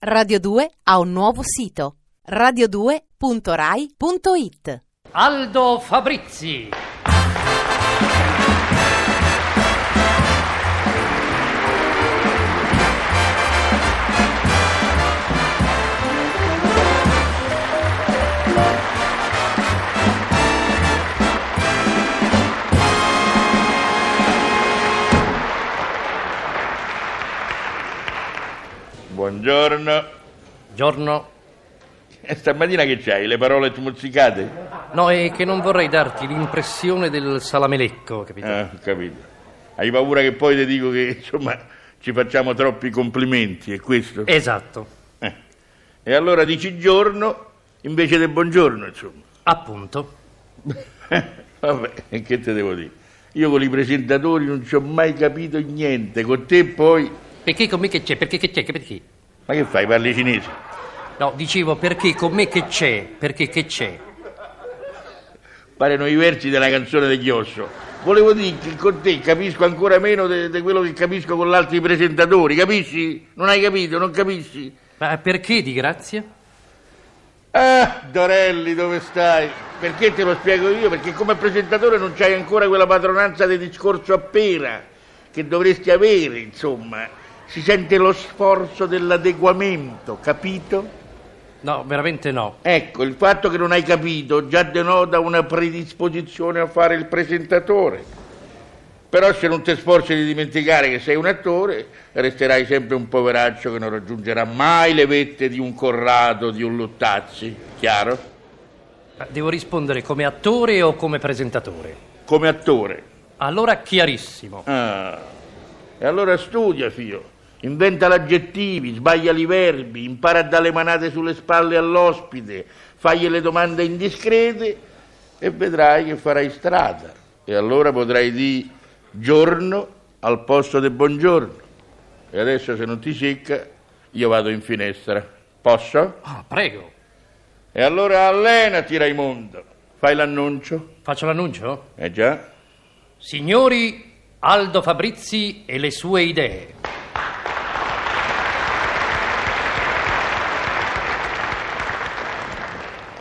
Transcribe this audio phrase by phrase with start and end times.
[0.00, 6.68] Radio 2 ha un nuovo sito radio2.rai.it Aldo Fabrizi.
[29.32, 30.04] Buongiorno.
[30.74, 31.28] Giorno.
[32.22, 33.26] E stamattina che c'hai?
[33.26, 34.50] Le parole smozzicate?
[34.92, 38.46] No, è che non vorrei darti l'impressione del salamelecco, capito?
[38.46, 39.16] Ah, capito.
[39.74, 41.58] Hai paura che poi ti dico che, insomma,
[42.00, 44.26] ci facciamo troppi complimenti, è questo?
[44.26, 44.86] Esatto,
[45.18, 45.34] Eh.
[46.04, 47.50] E allora dici giorno
[47.82, 49.20] invece del buongiorno, insomma.
[49.42, 50.14] appunto.
[51.60, 51.90] Vabbè,
[52.22, 52.90] che te devo dire?
[53.32, 57.26] Io con i presentatori non ci ho mai capito niente, con te poi...
[57.44, 58.16] Perché con me che c'è?
[58.16, 58.62] Perché che c'è?
[58.64, 59.00] Perché?
[59.48, 60.46] Ma che fai, parli cinese?
[61.16, 63.08] No, dicevo perché con me che c'è?
[63.18, 63.98] Perché che c'è?
[65.74, 67.66] Parano i versi della canzone degli Osso.
[68.04, 71.80] Volevo dire che con te capisco ancora meno di quello che capisco con gli altri
[71.80, 73.26] presentatori, capisci?
[73.34, 74.70] Non hai capito, non capisci?
[74.98, 76.22] Ma perché di grazia?
[77.52, 79.48] Ah, Dorelli, dove stai?
[79.80, 80.90] Perché te lo spiego io?
[80.90, 84.82] Perché come presentatore non c'hai ancora quella padronanza del discorso a pera
[85.32, 87.08] che dovresti avere, insomma.
[87.48, 90.86] Si sente lo sforzo dell'adeguamento, capito?
[91.60, 92.58] No, veramente no.
[92.60, 98.04] Ecco, il fatto che non hai capito già denota una predisposizione a fare il presentatore.
[99.08, 103.72] Però se non ti sforzi di dimenticare che sei un attore, resterai sempre un poveraccio
[103.72, 108.18] che non raggiungerà mai le vette di un Corrado, di un Luttazzi, chiaro?
[109.28, 111.96] Devo rispondere come attore o come presentatore?
[112.26, 113.02] Come attore.
[113.38, 114.64] Allora chiarissimo.
[114.66, 115.18] Ah.
[115.96, 117.36] E allora studia, figlio.
[117.62, 122.64] Inventa l'aggettivi, sbaglia i verbi, impara a dare manate sulle spalle all'ospite,
[122.96, 124.78] fagli le domande indiscrete
[125.38, 127.12] e vedrai che farai strada.
[127.44, 128.68] E allora potrai dire
[129.10, 129.88] giorno
[130.20, 131.66] al posto del buongiorno.
[132.30, 133.66] E adesso se non ti secca,
[134.10, 135.26] io vado in finestra.
[135.60, 136.16] Posso?
[136.22, 136.92] Ah, prego.
[137.72, 139.64] E allora allenati, Raimondo.
[139.96, 140.96] Fai l'annuncio?
[141.02, 141.90] Faccio l'annuncio?
[141.96, 142.52] Eh già.
[143.16, 146.74] Signori, Aldo Fabrizi e le sue idee.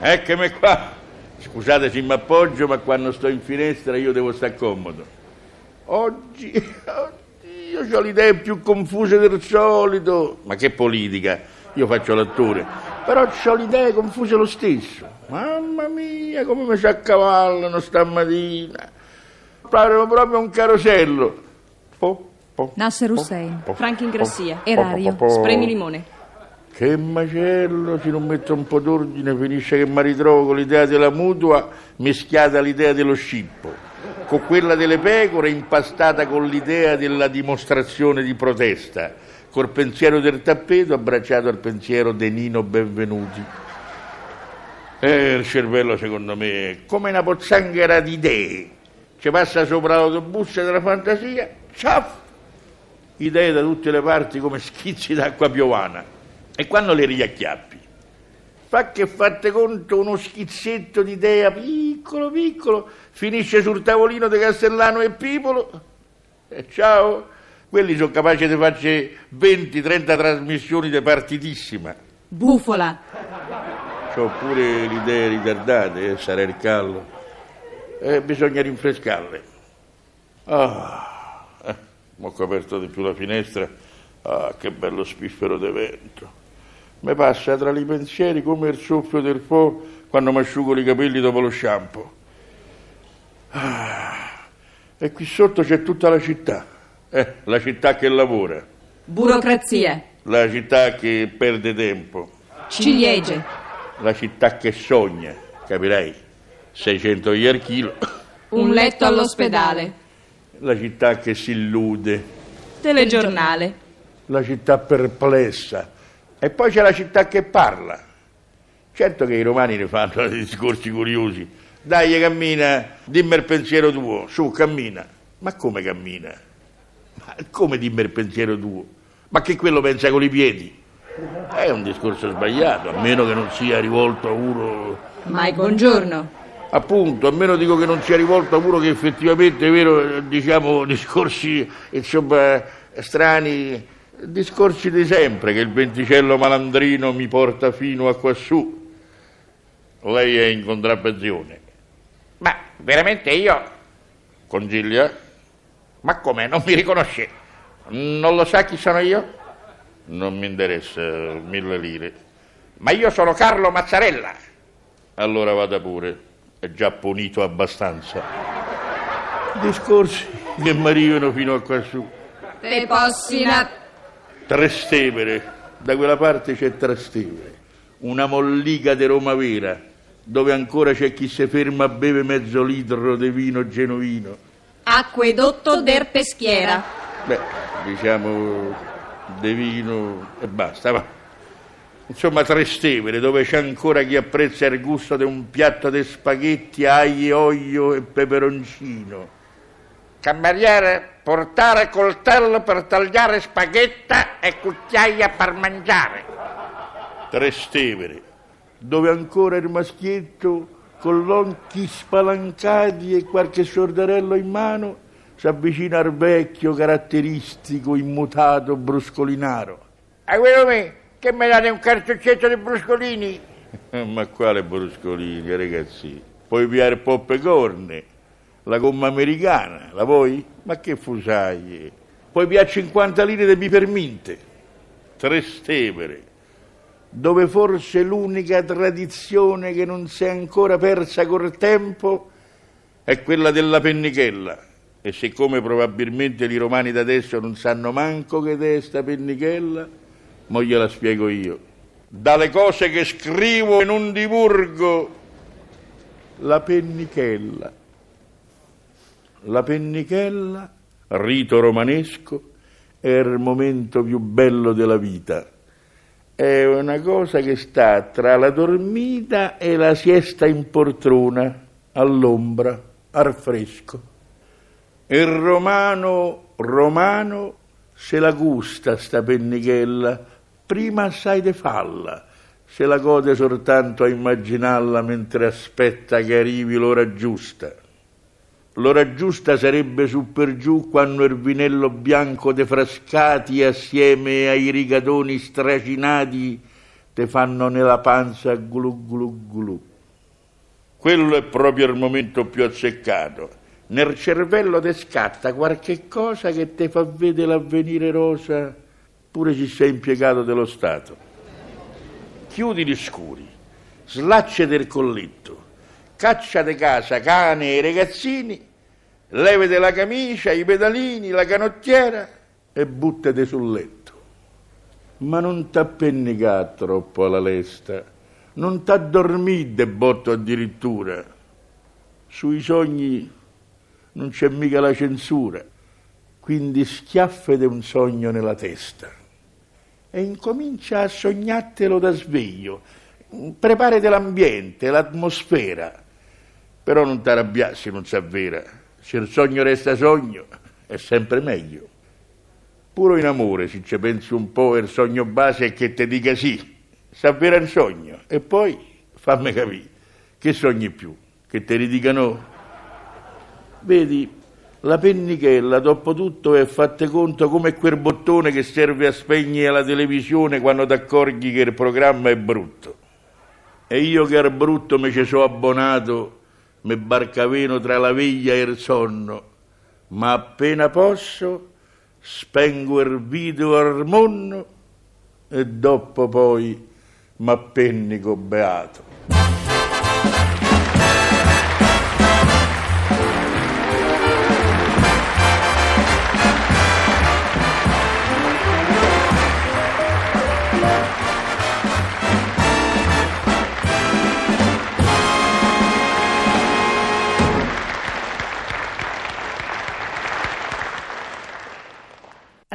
[0.00, 0.92] Eccomi qua.
[1.40, 5.04] Scusate se mi appoggio, ma quando sto in finestra io devo stare comodo.
[5.86, 10.38] Oggi, oggi io ho le idee più confuse del solito.
[10.44, 11.40] Ma che politica?
[11.74, 12.64] Io faccio l'attore.
[13.04, 15.06] Però ho le idee confuse lo stesso.
[15.28, 18.90] Mamma mia, come mi si accavallano stamattina.
[19.68, 21.42] Parlo proprio un carosello.
[21.98, 23.62] Po, po, Nasser Hussein.
[23.64, 24.60] po, Franchi Ingrassia.
[24.62, 25.16] po, Erario.
[25.28, 26.16] Spremi limone.
[26.78, 31.10] Che macello, se non metto un po' d'ordine finisce che mi ritrovo con l'idea della
[31.10, 33.74] mutua mischiata all'idea dello scippo,
[34.26, 39.12] con quella delle pecore impastata con l'idea della dimostrazione di protesta,
[39.50, 43.42] col pensiero del tappeto abbracciato al pensiero di Nino Benvenuti.
[45.00, 48.70] E il cervello secondo me è come una pozzanghera di idee,
[49.18, 52.04] ci passa sopra l'autobus della fantasia, ciao!
[53.16, 56.17] idee da tutte le parti come schizzi d'acqua piovana.
[56.60, 57.78] E quando le riacchiappi?
[58.66, 65.00] Fa che fatte conto uno schizzetto di idea piccolo piccolo, finisce sul tavolino di Castellano
[65.00, 65.70] e Pipolo.
[66.48, 67.28] E ciao,
[67.68, 71.94] quelli sono capaci di farci 20-30 trasmissioni di partitissima.
[72.26, 73.02] Bufola.
[74.12, 77.06] C'ho pure le idee ritardate, eh, sarà il callo.
[78.00, 79.42] Eh, bisogna rinfrescarle.
[80.46, 81.76] Ah, eh,
[82.18, 83.70] ho coperto di più la finestra.
[84.22, 86.37] Ah, che bello spiffero di vento.
[87.00, 91.20] Mi passa tra i pensieri come il soffio del po' quando mi asciugo i capelli
[91.20, 92.12] dopo lo shampoo.
[93.50, 94.46] Ah,
[94.98, 96.66] e qui sotto c'è tutta la città.
[97.10, 98.62] Eh, la città che lavora,
[99.04, 100.02] Burocrazia.
[100.24, 102.30] la città che perde tempo.
[102.68, 103.42] Ciliegie.
[104.00, 105.34] la città che sogna,
[105.66, 106.14] capirai?
[106.72, 107.94] 600 euro al chilo,
[108.50, 109.92] Un letto all'ospedale.
[110.58, 112.22] la città che si illude,
[112.82, 113.74] Telegiornale.
[114.26, 115.92] la città perplessa.
[116.38, 118.00] E poi c'è la città che parla.
[118.92, 121.48] Certo che i romani ne fanno dei discorsi curiosi.
[121.82, 125.06] Dai, cammina, dimmi il pensiero tuo, su, cammina.
[125.38, 126.32] Ma come cammina?
[127.14, 128.84] Ma come dimmi il pensiero tuo?
[129.30, 130.82] Ma che quello pensa con i piedi?
[131.54, 136.36] È un discorso sbagliato, a meno che non sia rivolto a uno Mai buongiorno.
[136.70, 140.84] Appunto, a meno dico che non sia rivolto a uno che effettivamente, è vero, diciamo,
[140.84, 142.62] discorsi insomma,
[142.98, 143.86] strani
[144.20, 148.92] Discorsi di sempre che il venticello malandrino mi porta fino a quassù.
[150.00, 151.60] Lei è in contrabbazione.
[152.38, 153.62] Ma veramente io?
[154.48, 155.08] Congiglia?
[156.00, 156.48] Ma come?
[156.48, 157.28] Non mi riconosce?
[157.90, 159.34] Non lo sa chi sono io?
[160.06, 162.12] Non mi interessa, mille lire.
[162.78, 164.34] Ma io sono Carlo Mazzarella.
[165.14, 166.18] Allora vada pure,
[166.58, 168.20] è già punito abbastanza.
[169.60, 170.26] Discorsi
[170.60, 172.04] che mi arrivano fino a quassù.
[172.60, 173.86] Te possina...
[174.48, 175.42] Trastevere,
[175.76, 177.54] da quella parte c'è Trastevere,
[177.98, 179.78] una mollica di Roma vera,
[180.24, 184.34] dove ancora c'è chi si ferma a bere mezzo litro di vino genuino.
[184.84, 186.82] Acquedotto der Peschiera.
[187.26, 187.38] Beh,
[187.84, 188.74] diciamo
[189.38, 191.04] di vino e basta, va.
[192.06, 197.38] Insomma, Trastevere, dove c'è ancora chi apprezza il gusto di un piatto di spaghetti, aglio,
[197.38, 199.28] olio e peperoncino.
[200.20, 206.24] Cameriere, portare coltello per tagliare spagetta e cucchiaia per mangiare.
[207.30, 208.22] Trastevere,
[208.78, 214.96] dove ancora il maschietto con gli occhi spalancati e qualche sordarello in mano
[215.36, 219.86] si avvicina al vecchio caratteristico immutato bruscolinaro.
[220.24, 223.40] E quello me, che mi date un cartuccetto di bruscolini?
[224.04, 226.20] Ma quale bruscolini, ragazzi?
[226.48, 228.02] Puoi piare popcorn,
[228.68, 230.44] la gomma americana, la vuoi?
[230.64, 231.90] Ma che fusaglie!
[232.30, 234.38] Puoi piare 50 lire di piperminte.
[235.16, 236.22] Trastevere,
[237.08, 242.30] dove forse l'unica tradizione che non si è ancora persa col tempo
[243.02, 244.66] è quella della pennichella.
[245.00, 249.88] E siccome probabilmente i romani d'adesso non sanno manco che è sta pennichella,
[250.48, 251.58] mo gliela spiego io.
[252.06, 255.16] Dalle cose che scrivo e non divulgo,
[256.40, 257.86] la pennichella.
[259.42, 260.70] La pennichella,
[261.08, 262.50] rito romanesco,
[263.00, 265.46] è il momento più bello della vita.
[266.34, 272.80] È una cosa che sta tra la dormita e la siesta in poltrona, all'ombra,
[273.10, 274.02] al fresco.
[275.06, 277.56] Il romano romano
[277.94, 280.20] se la gusta sta pennichella,
[280.66, 282.26] prima assai de falla,
[282.64, 287.74] se la gode soltanto a immaginarla mentre aspetta che arrivi l'ora giusta.
[288.78, 295.36] L'ora giusta sarebbe su per giù quando il vinello bianco de frascati assieme ai rigatoni
[295.38, 296.60] stracinati
[297.12, 299.82] te fanno nella panza glu glu glu.
[300.96, 303.50] Quello è proprio il momento più azzeccato.
[303.88, 308.72] Nel cervello te scatta qualche cosa che te fa vedere l'avvenire rosa,
[309.28, 311.16] pure ci sei impiegato dello Stato.
[312.48, 313.48] Chiudi gli scuri,
[314.04, 315.64] slaccia del colletto,
[316.14, 318.66] caccia di casa cane e ragazzini,
[319.30, 322.28] levate la camicia, i pedalini, la canottiera
[322.72, 324.12] e buttate sul letto.
[325.18, 328.04] Ma non t'appennicà troppo alla lesta,
[328.54, 331.24] non t'addormì de botto addirittura.
[332.28, 333.30] Sui sogni
[334.12, 335.64] non c'è mica la censura,
[336.38, 339.10] quindi schiaffete un sogno nella testa
[340.10, 342.80] e incomincia a sognartelo da sveglio.
[343.58, 346.02] Preparate l'ambiente, l'atmosfera,
[346.82, 348.86] però non t'arrabbiare se non s'avvera.
[349.08, 350.44] Se il sogno resta sogno,
[350.86, 351.88] è sempre meglio.
[352.92, 356.34] Pure in amore, se ci pensi un po', il sogno base è che ti dica
[356.34, 356.76] sì,
[357.08, 358.78] s'avvera il sogno, e poi
[359.14, 359.88] fammi capire,
[360.36, 361.16] che sogni più?
[361.48, 362.44] Che te ne dica no?
[363.80, 364.28] Vedi,
[364.80, 369.84] la pennichella, dopo tutto, è fatta conto come quel bottone che serve a spegnere la
[369.84, 372.96] televisione quando ti accorgi che il programma è brutto.
[373.86, 376.37] E io che ero brutto mi ci sono abbonato,
[376.82, 379.42] mi barcaveno tra la veglia e il sonno,
[380.08, 381.72] ma appena posso
[382.20, 384.66] spengo il video al monno
[385.48, 386.86] e dopo poi
[387.36, 389.47] m'appennico beato.